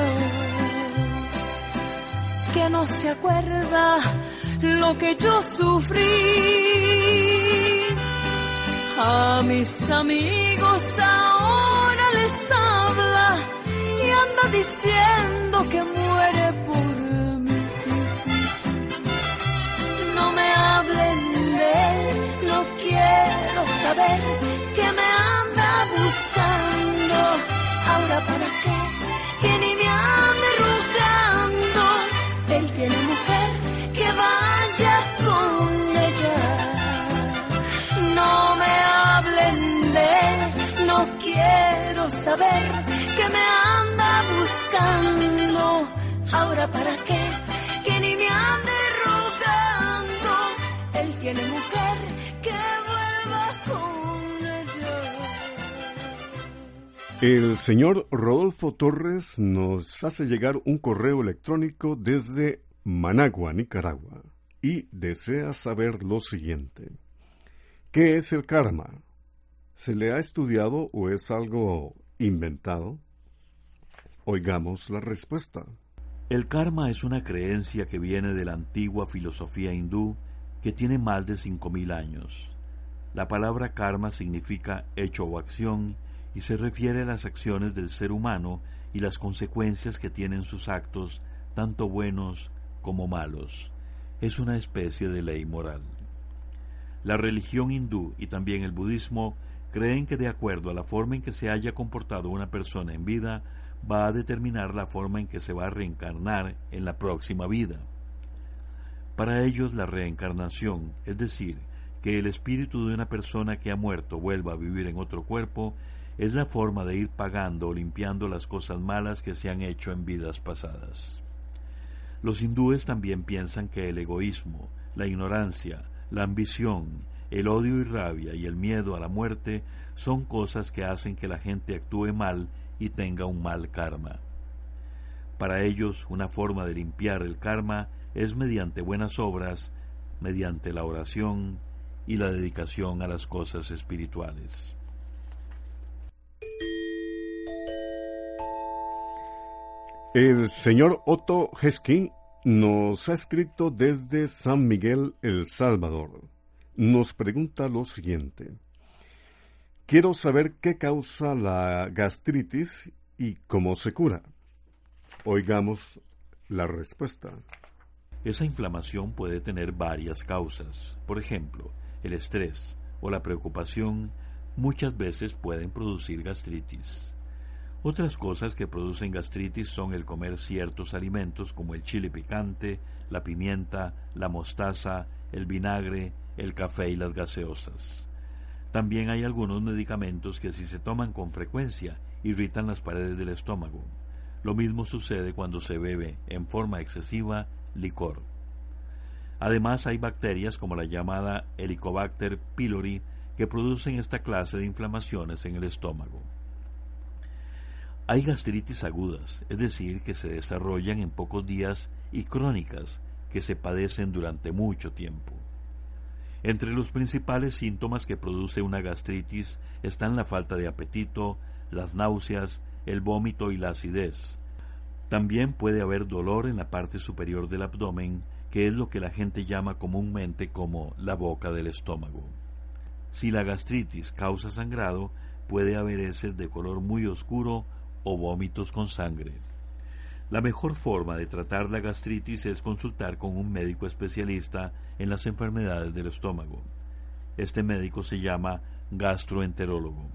Que 2.53 2.69
no 2.69 2.87
se 2.87 3.09
acuerda 3.09 3.97
lo 4.61 4.97
que 4.97 5.15
yo 5.15 5.41
sufrí. 5.41 6.05
A 8.97 9.41
mis 9.43 9.89
amigos 9.91 10.83
ahora 10.99 12.05
les 12.13 12.51
habla 12.51 13.37
y 14.03 14.09
anda 14.09 14.57
diciendo 14.57 15.69
que 15.69 15.94
para 28.27 28.47
qué, 28.63 28.77
que 29.41 29.51
ni 29.61 29.71
me 29.79 29.87
ande 29.87 30.49
rogando, 30.63 31.83
él 32.57 32.65
tiene 32.77 32.97
mujer 33.11 33.49
que 33.97 34.07
vaya 34.23 34.95
con 35.25 35.69
ella. 36.07 36.37
No 38.17 38.55
me 38.61 38.73
hablen 39.03 39.93
de 39.95 40.05
él, 40.29 40.39
no 40.87 40.97
quiero 41.23 42.09
saber 42.09 42.63
que 43.17 43.25
me 43.35 43.43
anda 43.77 44.11
buscando, 44.37 45.63
ahora 46.31 46.67
para 46.67 46.95
qué, 47.07 47.21
que 47.85 47.99
ni 47.99 48.15
me 48.21 48.27
ande 48.51 48.77
rogando, 49.05 50.33
él 51.01 51.09
tiene 51.17 51.41
mujer 51.55 51.84
El 57.27 57.57
señor 57.57 58.07
Rodolfo 58.11 58.75
Torres 58.75 59.39
nos 59.39 60.03
hace 60.03 60.27
llegar 60.27 60.61
un 60.63 60.77
correo 60.77 61.21
electrónico 61.21 61.95
desde 61.95 62.61
Managua, 62.83 63.51
Nicaragua, 63.51 64.21
y 64.61 64.87
desea 64.91 65.53
saber 65.53 66.03
lo 66.03 66.19
siguiente. 66.19 66.91
¿Qué 67.91 68.15
es 68.15 68.31
el 68.31 68.45
karma? 68.45 69.01
¿Se 69.73 69.95
le 69.95 70.11
ha 70.11 70.19
estudiado 70.19 70.91
o 70.93 71.09
es 71.09 71.31
algo 71.31 71.95
inventado? 72.19 72.99
Oigamos 74.25 74.91
la 74.91 74.99
respuesta. 74.99 75.65
El 76.29 76.47
karma 76.47 76.91
es 76.91 77.03
una 77.03 77.23
creencia 77.23 77.87
que 77.87 77.97
viene 77.97 78.35
de 78.35 78.45
la 78.45 78.53
antigua 78.53 79.07
filosofía 79.07 79.73
hindú 79.73 80.15
que 80.61 80.71
tiene 80.71 80.99
más 80.99 81.25
de 81.25 81.33
5.000 81.33 81.91
años. 81.91 82.51
La 83.15 83.27
palabra 83.27 83.73
karma 83.73 84.11
significa 84.11 84.85
hecho 84.95 85.23
o 85.23 85.39
acción 85.39 85.97
y 86.35 86.41
se 86.41 86.57
refiere 86.57 87.01
a 87.01 87.05
las 87.05 87.25
acciones 87.25 87.73
del 87.73 87.89
ser 87.89 88.11
humano 88.11 88.61
y 88.93 88.99
las 88.99 89.17
consecuencias 89.17 89.97
que 89.97 90.09
tienen 90.09 90.43
sus 90.43 90.69
actos, 90.69 91.21
tanto 91.55 91.89
buenos 91.89 92.51
como 92.81 93.07
malos. 93.07 93.71
Es 94.21 94.37
una 94.37 94.57
especie 94.57 95.07
de 95.07 95.21
ley 95.21 95.45
moral. 95.45 95.81
La 97.03 97.17
religión 97.17 97.71
hindú 97.71 98.13
y 98.17 98.27
también 98.27 98.63
el 98.63 98.71
budismo 98.71 99.35
creen 99.71 100.05
que 100.05 100.17
de 100.17 100.27
acuerdo 100.27 100.69
a 100.69 100.73
la 100.73 100.83
forma 100.83 101.15
en 101.15 101.21
que 101.21 101.33
se 101.33 101.49
haya 101.49 101.73
comportado 101.73 102.29
una 102.29 102.51
persona 102.51 102.93
en 102.93 103.05
vida, 103.05 103.43
va 103.89 104.07
a 104.07 104.11
determinar 104.11 104.73
la 104.73 104.85
forma 104.85 105.19
en 105.19 105.27
que 105.27 105.39
se 105.39 105.53
va 105.53 105.67
a 105.67 105.69
reencarnar 105.69 106.55
en 106.71 106.85
la 106.85 106.97
próxima 106.97 107.47
vida. 107.47 107.79
Para 109.15 109.43
ellos 109.43 109.73
la 109.73 109.85
reencarnación, 109.85 110.93
es 111.05 111.17
decir, 111.17 111.57
que 112.01 112.19
el 112.19 112.27
espíritu 112.27 112.87
de 112.87 112.93
una 112.93 113.07
persona 113.07 113.57
que 113.57 113.71
ha 113.71 113.75
muerto 113.75 114.19
vuelva 114.19 114.53
a 114.53 114.57
vivir 114.57 114.87
en 114.87 114.97
otro 114.97 115.23
cuerpo, 115.23 115.73
es 116.17 116.33
la 116.33 116.45
forma 116.45 116.85
de 116.85 116.95
ir 116.95 117.09
pagando 117.09 117.69
o 117.69 117.73
limpiando 117.73 118.27
las 118.29 118.47
cosas 118.47 118.79
malas 118.79 119.21
que 119.21 119.35
se 119.35 119.49
han 119.49 119.61
hecho 119.61 119.91
en 119.91 120.05
vidas 120.05 120.39
pasadas. 120.39 121.21
Los 122.21 122.41
hindúes 122.41 122.85
también 122.85 123.23
piensan 123.23 123.67
que 123.67 123.89
el 123.89 123.97
egoísmo, 123.97 124.69
la 124.95 125.07
ignorancia, 125.07 125.83
la 126.09 126.23
ambición, 126.23 127.05
el 127.31 127.47
odio 127.47 127.79
y 127.79 127.83
rabia 127.83 128.33
y 128.33 128.45
el 128.45 128.55
miedo 128.55 128.95
a 128.95 128.99
la 128.99 129.09
muerte 129.09 129.63
son 129.95 130.23
cosas 130.23 130.71
que 130.71 130.85
hacen 130.85 131.15
que 131.15 131.27
la 131.27 131.37
gente 131.37 131.75
actúe 131.75 132.13
mal 132.13 132.47
y 132.79 132.89
tenga 132.89 133.25
un 133.25 133.41
mal 133.41 133.69
karma. 133.69 134.19
Para 135.37 135.63
ellos, 135.63 136.05
una 136.09 136.29
forma 136.29 136.65
de 136.65 136.75
limpiar 136.75 137.21
el 137.21 137.37
karma 137.37 137.89
es 138.13 138.35
mediante 138.35 138.81
buenas 138.81 139.19
obras, 139.19 139.71
mediante 140.21 140.71
la 140.71 140.85
oración 140.85 141.59
y 142.07 142.17
la 142.17 142.31
dedicación 142.31 143.01
a 143.01 143.07
las 143.07 143.27
cosas 143.27 143.71
espirituales. 143.71 144.75
El 150.15 150.47
señor 150.49 151.03
Otto 151.05 151.51
Hesky 151.61 152.09
nos 152.45 153.09
ha 153.09 153.13
escrito 153.15 153.69
desde 153.69 154.29
San 154.29 154.65
Miguel, 154.65 155.13
El 155.21 155.45
Salvador. 155.45 156.21
Nos 156.73 157.13
pregunta 157.13 157.67
lo 157.67 157.83
siguiente. 157.83 158.53
Quiero 159.85 160.13
saber 160.13 160.53
qué 160.61 160.77
causa 160.77 161.35
la 161.35 161.89
gastritis 161.91 162.93
y 163.17 163.35
cómo 163.47 163.75
se 163.75 163.91
cura. 163.91 164.23
Oigamos 165.25 165.99
la 166.47 166.65
respuesta. 166.65 167.33
Esa 168.23 168.45
inflamación 168.45 169.11
puede 169.11 169.41
tener 169.41 169.73
varias 169.73 170.23
causas. 170.23 170.95
Por 171.05 171.19
ejemplo, 171.19 171.73
el 172.03 172.13
estrés 172.13 172.77
o 173.01 173.09
la 173.09 173.21
preocupación 173.21 174.13
muchas 174.55 174.95
veces 174.95 175.33
pueden 175.33 175.71
producir 175.71 176.23
gastritis. 176.23 177.14
Otras 177.87 178.17
cosas 178.17 178.55
que 178.55 178.65
producen 178.65 179.11
gastritis 179.11 179.69
son 179.69 179.93
el 179.93 180.05
comer 180.05 180.39
ciertos 180.39 180.95
alimentos 180.95 181.53
como 181.53 181.75
el 181.75 181.83
chile 181.83 182.09
picante, 182.09 182.79
la 183.11 183.23
pimienta, 183.23 183.93
la 184.15 184.27
mostaza, 184.27 185.05
el 185.31 185.45
vinagre, 185.45 186.11
el 186.35 186.55
café 186.55 186.89
y 186.89 186.95
las 186.95 187.13
gaseosas. 187.13 188.07
También 188.71 189.11
hay 189.11 189.23
algunos 189.23 189.61
medicamentos 189.61 190.39
que 190.39 190.51
si 190.51 190.65
se 190.65 190.79
toman 190.79 191.13
con 191.13 191.31
frecuencia 191.31 191.99
irritan 192.23 192.65
las 192.65 192.81
paredes 192.81 193.19
del 193.19 193.29
estómago. 193.29 193.85
Lo 194.41 194.55
mismo 194.55 194.83
sucede 194.85 195.33
cuando 195.33 195.61
se 195.61 195.77
bebe 195.77 196.17
en 196.25 196.47
forma 196.47 196.81
excesiva 196.81 197.49
licor. 197.75 198.23
Además 199.39 199.85
hay 199.85 199.99
bacterias 199.99 200.57
como 200.57 200.75
la 200.75 200.85
llamada 200.85 201.45
Helicobacter 201.59 202.39
pylori 202.55 203.03
que 203.37 203.45
producen 203.45 203.99
esta 203.99 204.23
clase 204.23 204.57
de 204.57 204.65
inflamaciones 204.65 205.45
en 205.45 205.55
el 205.55 205.65
estómago. 205.65 206.34
Hay 208.07 208.21
gastritis 208.21 208.83
agudas, 208.83 209.43
es 209.49 209.57
decir, 209.57 210.01
que 210.01 210.13
se 210.13 210.29
desarrollan 210.29 210.99
en 210.99 211.09
pocos 211.09 211.43
días 211.43 211.89
y 212.11 212.25
crónicas, 212.25 212.99
que 213.31 213.41
se 213.41 213.55
padecen 213.55 214.11
durante 214.11 214.51
mucho 214.51 214.91
tiempo. 214.91 215.33
Entre 216.43 216.71
los 216.71 216.91
principales 216.91 217.55
síntomas 217.55 218.05
que 218.05 218.15
produce 218.15 218.61
una 218.61 218.81
gastritis 218.81 219.57
están 219.81 220.15
la 220.15 220.23
falta 220.23 220.55
de 220.55 220.67
apetito, 220.67 221.39
las 221.71 221.95
náuseas, 221.95 222.61
el 222.85 223.01
vómito 223.01 223.51
y 223.51 223.57
la 223.57 223.69
acidez. 223.69 224.37
También 225.09 225.53
puede 225.53 225.81
haber 225.81 226.07
dolor 226.07 226.45
en 226.45 226.57
la 226.57 226.69
parte 226.69 226.99
superior 226.99 227.49
del 227.49 227.63
abdomen, 227.63 228.21
que 228.51 228.67
es 228.67 228.73
lo 228.73 228.87
que 228.87 228.99
la 228.99 229.09
gente 229.09 229.45
llama 229.45 229.79
comúnmente 229.79 230.49
como 230.49 230.93
la 230.99 231.15
boca 231.15 231.51
del 231.51 231.65
estómago. 231.65 232.23
Si 233.13 233.31
la 233.31 233.41
gastritis 233.41 234.11
causa 234.11 234.51
sangrado, 234.51 235.09
puede 235.47 235.75
haber 235.75 235.99
heces 235.99 236.37
de 236.37 236.49
color 236.49 236.81
muy 236.81 237.07
oscuro 237.07 237.65
o 238.05 238.17
vómitos 238.17 238.71
con 238.71 238.87
sangre. 238.87 239.33
La 240.29 240.39
mejor 240.39 240.75
forma 240.75 241.17
de 241.17 241.25
tratar 241.27 241.69
la 241.69 241.81
gastritis 241.81 242.45
es 242.45 242.61
consultar 242.61 243.17
con 243.17 243.35
un 243.35 243.51
médico 243.51 243.85
especialista 243.85 244.71
en 244.97 245.09
las 245.09 245.25
enfermedades 245.25 245.93
del 245.93 246.07
estómago. 246.07 246.61
Este 247.35 247.63
médico 247.63 248.01
se 248.03 248.21
llama 248.21 248.61
gastroenterólogo. 248.91 250.07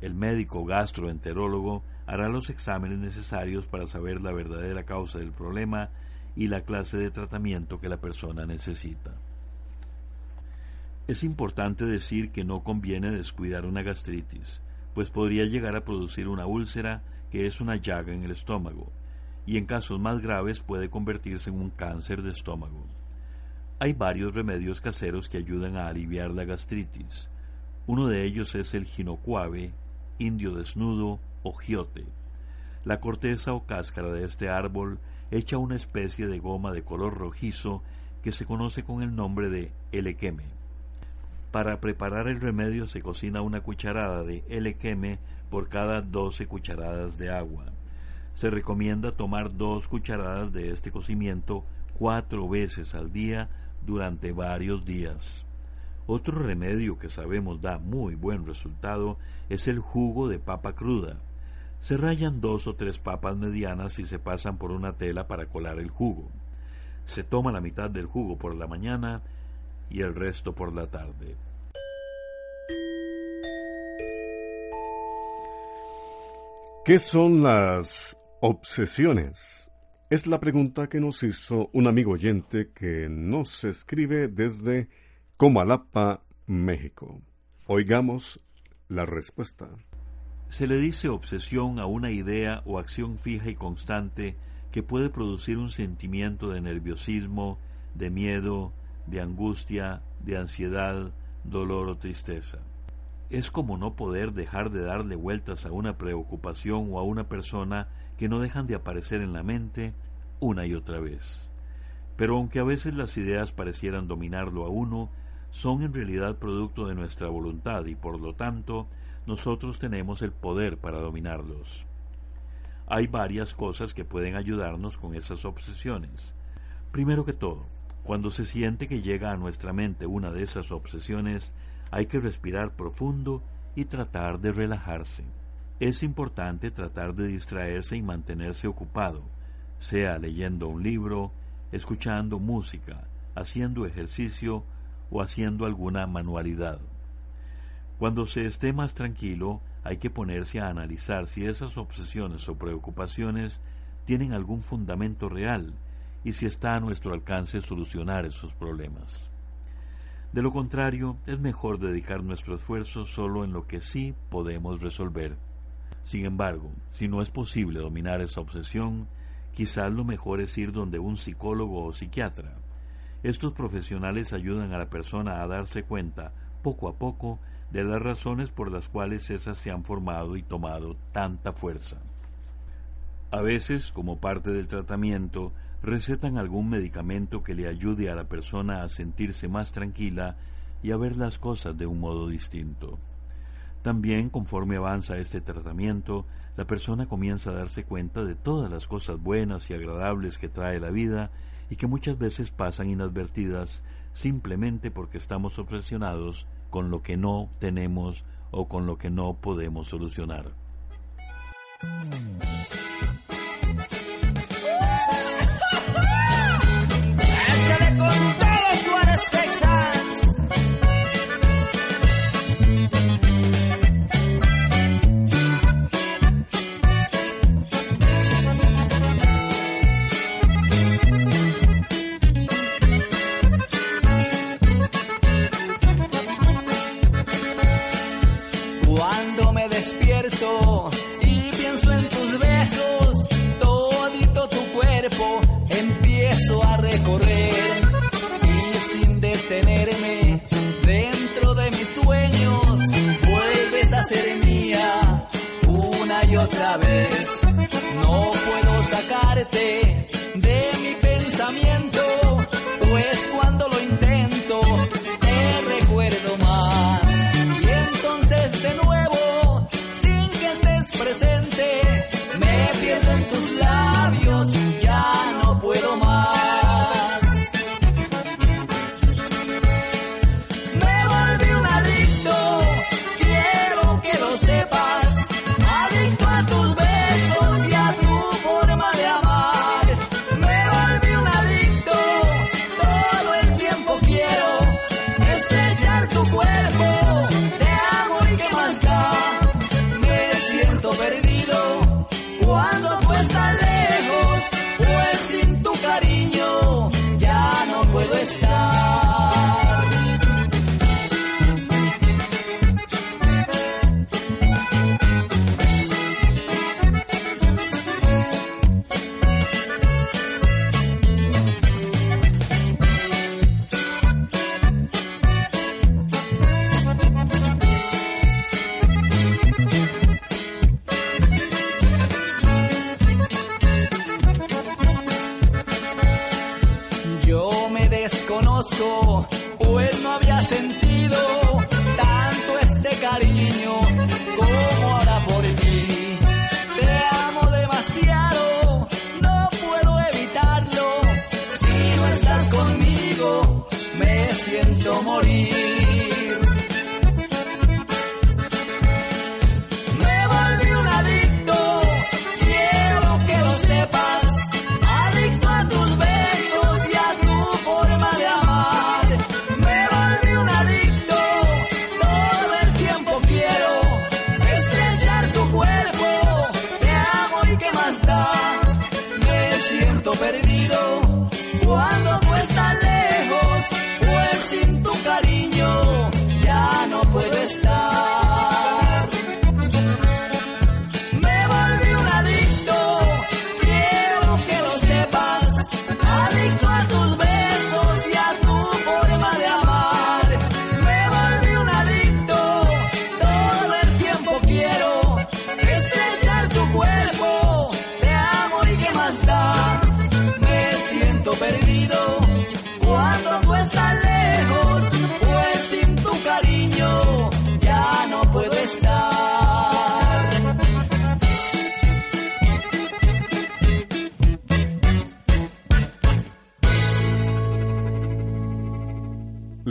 El 0.00 0.14
médico 0.14 0.64
gastroenterólogo 0.64 1.82
hará 2.06 2.28
los 2.28 2.48
exámenes 2.48 2.98
necesarios 2.98 3.66
para 3.66 3.86
saber 3.86 4.20
la 4.20 4.32
verdadera 4.32 4.84
causa 4.84 5.18
del 5.18 5.32
problema 5.32 5.90
y 6.36 6.48
la 6.48 6.62
clase 6.62 6.96
de 6.96 7.10
tratamiento 7.10 7.80
que 7.80 7.88
la 7.88 8.00
persona 8.00 8.46
necesita. 8.46 9.12
Es 11.06 11.22
importante 11.22 11.84
decir 11.84 12.30
que 12.30 12.44
no 12.44 12.62
conviene 12.62 13.10
descuidar 13.10 13.66
una 13.66 13.82
gastritis 13.82 14.62
pues 14.94 15.10
podría 15.10 15.44
llegar 15.44 15.76
a 15.76 15.84
producir 15.84 16.28
una 16.28 16.46
úlcera 16.46 17.02
que 17.30 17.46
es 17.46 17.60
una 17.60 17.76
llaga 17.76 18.14
en 18.14 18.22
el 18.22 18.30
estómago, 18.30 18.92
y 19.44 19.58
en 19.58 19.66
casos 19.66 20.00
más 20.00 20.20
graves 20.20 20.60
puede 20.60 20.88
convertirse 20.88 21.50
en 21.50 21.56
un 21.56 21.70
cáncer 21.70 22.22
de 22.22 22.30
estómago. 22.30 22.86
Hay 23.80 23.92
varios 23.92 24.34
remedios 24.34 24.80
caseros 24.80 25.28
que 25.28 25.38
ayudan 25.38 25.76
a 25.76 25.88
aliviar 25.88 26.30
la 26.30 26.44
gastritis. 26.44 27.28
Uno 27.86 28.06
de 28.08 28.24
ellos 28.24 28.54
es 28.54 28.72
el 28.72 28.86
ginocuave, 28.86 29.72
indio 30.18 30.54
desnudo 30.54 31.18
o 31.42 31.52
giote. 31.52 32.06
La 32.84 33.00
corteza 33.00 33.52
o 33.52 33.66
cáscara 33.66 34.12
de 34.12 34.24
este 34.24 34.48
árbol 34.48 35.00
echa 35.30 35.58
una 35.58 35.76
especie 35.76 36.28
de 36.28 36.38
goma 36.38 36.72
de 36.72 36.84
color 36.84 37.14
rojizo 37.18 37.82
que 38.22 38.30
se 38.30 38.46
conoce 38.46 38.84
con 38.84 39.02
el 39.02 39.14
nombre 39.14 39.50
de 39.50 39.72
elequeme. 39.92 40.44
Para 41.54 41.80
preparar 41.80 42.26
el 42.26 42.40
remedio 42.40 42.88
se 42.88 43.00
cocina 43.00 43.40
una 43.40 43.60
cucharada 43.60 44.24
de 44.24 44.42
L-queme 44.48 45.20
por 45.50 45.68
cada 45.68 46.00
12 46.02 46.48
cucharadas 46.48 47.16
de 47.16 47.30
agua. 47.30 47.66
Se 48.34 48.50
recomienda 48.50 49.12
tomar 49.12 49.56
dos 49.56 49.86
cucharadas 49.86 50.52
de 50.52 50.70
este 50.70 50.90
cocimiento 50.90 51.64
cuatro 51.96 52.48
veces 52.48 52.96
al 52.96 53.12
día 53.12 53.50
durante 53.86 54.32
varios 54.32 54.84
días. 54.84 55.46
Otro 56.08 56.40
remedio 56.40 56.98
que 56.98 57.08
sabemos 57.08 57.60
da 57.60 57.78
muy 57.78 58.16
buen 58.16 58.46
resultado 58.46 59.16
es 59.48 59.68
el 59.68 59.78
jugo 59.78 60.26
de 60.26 60.40
papa 60.40 60.74
cruda. 60.74 61.20
Se 61.78 61.96
rayan 61.96 62.40
dos 62.40 62.66
o 62.66 62.74
tres 62.74 62.98
papas 62.98 63.36
medianas 63.36 64.00
y 64.00 64.06
se 64.06 64.18
pasan 64.18 64.58
por 64.58 64.72
una 64.72 64.94
tela 64.94 65.28
para 65.28 65.46
colar 65.46 65.78
el 65.78 65.90
jugo. 65.90 66.32
Se 67.04 67.22
toma 67.22 67.52
la 67.52 67.60
mitad 67.60 67.92
del 67.92 68.06
jugo 68.06 68.38
por 68.38 68.56
la 68.56 68.66
mañana 68.66 69.22
y 69.90 70.00
el 70.02 70.14
resto 70.14 70.54
por 70.54 70.74
la 70.74 70.86
tarde. 70.86 71.36
¿Qué 76.84 76.98
son 76.98 77.42
las 77.42 78.14
obsesiones? 78.40 79.70
Es 80.10 80.26
la 80.26 80.38
pregunta 80.38 80.88
que 80.88 81.00
nos 81.00 81.22
hizo 81.22 81.70
un 81.72 81.86
amigo 81.86 82.12
oyente 82.12 82.72
que 82.74 83.08
nos 83.08 83.64
escribe 83.64 84.28
desde 84.28 84.90
Comalapa, 85.38 86.22
México. 86.46 87.22
Oigamos 87.66 88.38
la 88.88 89.06
respuesta. 89.06 89.70
Se 90.48 90.66
le 90.66 90.76
dice 90.76 91.08
obsesión 91.08 91.78
a 91.78 91.86
una 91.86 92.10
idea 92.10 92.62
o 92.66 92.78
acción 92.78 93.18
fija 93.18 93.48
y 93.48 93.54
constante 93.54 94.36
que 94.70 94.82
puede 94.82 95.08
producir 95.08 95.56
un 95.56 95.70
sentimiento 95.70 96.50
de 96.50 96.60
nerviosismo, 96.60 97.58
de 97.94 98.10
miedo, 98.10 98.74
de 99.06 99.20
angustia, 99.20 100.02
de 100.20 100.36
ansiedad, 100.36 101.12
dolor 101.44 101.88
o 101.88 101.98
tristeza. 101.98 102.58
Es 103.30 103.50
como 103.50 103.76
no 103.76 103.94
poder 103.94 104.32
dejar 104.32 104.70
de 104.70 104.82
darle 104.82 105.16
vueltas 105.16 105.66
a 105.66 105.72
una 105.72 105.96
preocupación 105.98 106.88
o 106.92 106.98
a 106.98 107.02
una 107.02 107.28
persona 107.28 107.88
que 108.16 108.28
no 108.28 108.38
dejan 108.38 108.66
de 108.66 108.74
aparecer 108.74 109.20
en 109.20 109.32
la 109.32 109.42
mente 109.42 109.94
una 110.40 110.66
y 110.66 110.74
otra 110.74 111.00
vez. 111.00 111.48
Pero 112.16 112.36
aunque 112.36 112.60
a 112.60 112.64
veces 112.64 112.94
las 112.94 113.16
ideas 113.16 113.52
parecieran 113.52 114.06
dominarlo 114.06 114.64
a 114.64 114.68
uno, 114.68 115.10
son 115.50 115.82
en 115.82 115.92
realidad 115.92 116.36
producto 116.36 116.86
de 116.86 116.94
nuestra 116.94 117.28
voluntad 117.28 117.86
y 117.86 117.94
por 117.94 118.20
lo 118.20 118.34
tanto 118.34 118.88
nosotros 119.26 119.78
tenemos 119.78 120.22
el 120.22 120.32
poder 120.32 120.78
para 120.78 120.98
dominarlos. 120.98 121.86
Hay 122.86 123.06
varias 123.06 123.54
cosas 123.54 123.94
que 123.94 124.04
pueden 124.04 124.36
ayudarnos 124.36 124.98
con 124.98 125.14
esas 125.14 125.44
obsesiones. 125.44 126.34
Primero 126.92 127.24
que 127.24 127.32
todo, 127.32 127.64
cuando 128.04 128.30
se 128.30 128.44
siente 128.44 128.86
que 128.86 129.00
llega 129.00 129.32
a 129.32 129.36
nuestra 129.36 129.72
mente 129.72 130.06
una 130.06 130.30
de 130.30 130.42
esas 130.42 130.70
obsesiones, 130.72 131.52
hay 131.90 132.06
que 132.06 132.20
respirar 132.20 132.76
profundo 132.76 133.42
y 133.74 133.86
tratar 133.86 134.40
de 134.40 134.52
relajarse. 134.52 135.24
Es 135.80 136.02
importante 136.02 136.70
tratar 136.70 137.14
de 137.14 137.26
distraerse 137.26 137.96
y 137.96 138.02
mantenerse 138.02 138.68
ocupado, 138.68 139.22
sea 139.78 140.18
leyendo 140.18 140.68
un 140.68 140.82
libro, 140.82 141.32
escuchando 141.72 142.38
música, 142.38 143.08
haciendo 143.34 143.86
ejercicio 143.86 144.64
o 145.10 145.22
haciendo 145.22 145.64
alguna 145.64 146.06
manualidad. 146.06 146.80
Cuando 147.98 148.26
se 148.26 148.44
esté 148.44 148.74
más 148.74 148.92
tranquilo, 148.92 149.62
hay 149.82 149.96
que 149.96 150.10
ponerse 150.10 150.60
a 150.60 150.68
analizar 150.68 151.26
si 151.26 151.46
esas 151.46 151.78
obsesiones 151.78 152.48
o 152.50 152.56
preocupaciones 152.56 153.60
tienen 154.04 154.32
algún 154.34 154.60
fundamento 154.60 155.30
real 155.30 155.72
y 156.24 156.32
si 156.32 156.46
está 156.46 156.74
a 156.74 156.80
nuestro 156.80 157.12
alcance 157.12 157.62
solucionar 157.62 158.26
esos 158.26 158.54
problemas. 158.54 159.30
De 160.32 160.42
lo 160.42 160.52
contrario, 160.52 161.16
es 161.26 161.38
mejor 161.38 161.78
dedicar 161.78 162.24
nuestro 162.24 162.56
esfuerzo 162.56 163.06
solo 163.06 163.44
en 163.44 163.52
lo 163.52 163.68
que 163.68 163.80
sí 163.80 164.14
podemos 164.30 164.80
resolver. 164.80 165.36
Sin 166.02 166.24
embargo, 166.24 166.72
si 166.90 167.06
no 167.06 167.22
es 167.22 167.30
posible 167.30 167.78
dominar 167.78 168.20
esa 168.20 168.40
obsesión, 168.40 169.06
quizás 169.52 169.92
lo 169.92 170.04
mejor 170.04 170.40
es 170.40 170.58
ir 170.58 170.72
donde 170.72 170.98
un 170.98 171.16
psicólogo 171.16 171.84
o 171.84 171.92
psiquiatra. 171.92 172.56
Estos 173.22 173.52
profesionales 173.52 174.32
ayudan 174.32 174.72
a 174.72 174.78
la 174.78 174.90
persona 174.90 175.40
a 175.40 175.46
darse 175.46 175.84
cuenta, 175.84 176.32
poco 176.62 176.88
a 176.88 176.94
poco, 176.94 177.38
de 177.70 177.84
las 177.84 178.02
razones 178.02 178.50
por 178.50 178.70
las 178.70 178.88
cuales 178.88 179.30
esas 179.30 179.58
se 179.58 179.70
han 179.70 179.84
formado 179.84 180.36
y 180.36 180.42
tomado 180.42 180.96
tanta 181.12 181.52
fuerza. 181.52 181.98
A 183.30 183.40
veces, 183.40 183.92
como 183.92 184.18
parte 184.18 184.50
del 184.50 184.68
tratamiento, 184.68 185.52
recetan 185.84 186.38
algún 186.38 186.70
medicamento 186.70 187.42
que 187.42 187.54
le 187.54 187.68
ayude 187.68 188.08
a 188.08 188.14
la 188.14 188.24
persona 188.24 188.82
a 188.82 188.88
sentirse 188.88 189.48
más 189.48 189.72
tranquila 189.72 190.36
y 190.82 190.92
a 190.92 190.96
ver 190.96 191.16
las 191.16 191.38
cosas 191.38 191.76
de 191.76 191.86
un 191.86 192.00
modo 192.00 192.28
distinto. 192.28 192.98
También, 193.82 194.30
conforme 194.30 194.76
avanza 194.76 195.18
este 195.18 195.42
tratamiento, 195.42 196.24
la 196.56 196.66
persona 196.66 197.06
comienza 197.06 197.50
a 197.50 197.54
darse 197.54 197.84
cuenta 197.84 198.24
de 198.24 198.34
todas 198.34 198.70
las 198.70 198.86
cosas 198.86 199.20
buenas 199.20 199.68
y 199.68 199.74
agradables 199.74 200.38
que 200.38 200.48
trae 200.48 200.80
la 200.80 200.90
vida 200.90 201.30
y 201.68 201.76
que 201.76 201.86
muchas 201.86 202.18
veces 202.18 202.50
pasan 202.50 202.88
inadvertidas 202.88 203.82
simplemente 204.14 204.90
porque 204.90 205.18
estamos 205.18 205.58
obsesionados 205.58 206.46
con 206.70 206.90
lo 206.90 207.02
que 207.02 207.18
no 207.18 207.50
tenemos 207.58 208.24
o 208.52 208.68
con 208.68 208.86
lo 208.86 208.96
que 208.96 209.10
no 209.10 209.34
podemos 209.34 209.88
solucionar. 209.88 210.52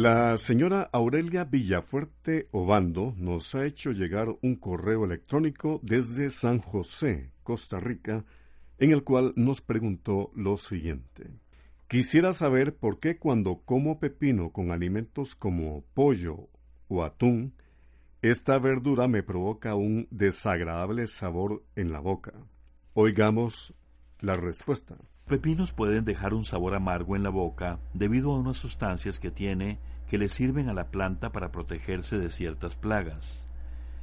La 0.03 0.35
señora 0.35 0.89
Aurelia 0.91 1.45
Villafuerte 1.45 2.49
Obando 2.51 3.15
nos 3.15 3.55
ha 3.55 3.65
hecho 3.65 3.93
llegar 3.93 4.27
un 4.41 4.57
correo 4.57 5.05
electrónico 5.05 5.79
desde 5.81 6.29
San 6.29 6.59
José, 6.59 7.31
Costa 7.41 7.79
Rica, 7.79 8.25
en 8.79 8.91
el 8.91 9.05
cual 9.05 9.31
nos 9.37 9.61
preguntó 9.61 10.29
lo 10.35 10.57
siguiente. 10.57 11.29
Quisiera 11.87 12.33
saber 12.33 12.75
por 12.75 12.99
qué 12.99 13.17
cuando 13.17 13.61
como 13.63 14.01
pepino 14.01 14.49
con 14.49 14.71
alimentos 14.71 15.35
como 15.35 15.85
pollo 15.93 16.49
o 16.89 17.05
atún, 17.05 17.53
esta 18.21 18.59
verdura 18.59 19.07
me 19.07 19.23
provoca 19.23 19.73
un 19.75 20.09
desagradable 20.11 21.07
sabor 21.07 21.63
en 21.77 21.93
la 21.93 22.01
boca. 22.01 22.33
Oigamos 22.93 23.73
la 24.19 24.35
respuesta. 24.35 24.97
Pepinos 25.27 25.71
pueden 25.71 26.03
dejar 26.03 26.33
un 26.33 26.43
sabor 26.43 26.75
amargo 26.75 27.15
en 27.15 27.23
la 27.23 27.29
boca 27.29 27.79
debido 27.93 28.33
a 28.33 28.39
unas 28.39 28.57
sustancias 28.57 29.17
que 29.17 29.31
tiene 29.31 29.79
que 30.07 30.17
le 30.17 30.29
sirven 30.29 30.69
a 30.69 30.73
la 30.73 30.87
planta 30.87 31.31
para 31.31 31.51
protegerse 31.51 32.17
de 32.17 32.29
ciertas 32.29 32.75
plagas. 32.75 33.47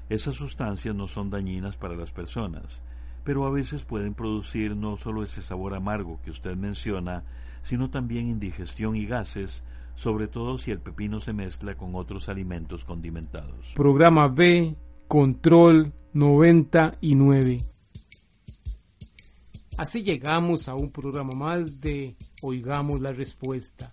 Esas 0.08 0.34
sustancias 0.34 0.94
no 0.94 1.06
son 1.06 1.30
dañinas 1.30 1.76
para 1.76 1.94
las 1.94 2.10
personas, 2.10 2.82
pero 3.24 3.46
a 3.46 3.50
veces 3.50 3.82
pueden 3.82 4.14
producir 4.14 4.74
no 4.74 4.96
solo 4.96 5.22
ese 5.22 5.42
sabor 5.42 5.74
amargo 5.74 6.20
que 6.24 6.30
usted 6.30 6.56
menciona, 6.56 7.24
sino 7.62 7.90
también 7.90 8.28
indigestión 8.28 8.96
y 8.96 9.06
gases, 9.06 9.62
sobre 9.94 10.26
todo 10.26 10.58
si 10.58 10.70
el 10.70 10.80
pepino 10.80 11.20
se 11.20 11.32
mezcla 11.32 11.76
con 11.76 11.94
otros 11.94 12.28
alimentos 12.28 12.84
condimentados. 12.84 13.72
Programa 13.76 14.28
B, 14.28 14.74
Control 15.06 15.92
99. 16.12 17.58
Así 19.78 20.02
llegamos 20.02 20.68
a 20.68 20.74
un 20.74 20.90
programa 20.90 21.34
más 21.34 21.80
de 21.80 22.16
Oigamos 22.42 23.00
la 23.00 23.12
Respuesta 23.12 23.92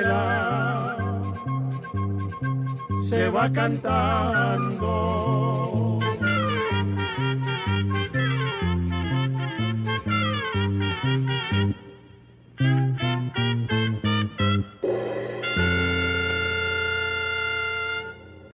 va 3.31 3.49
cantando 3.49 4.70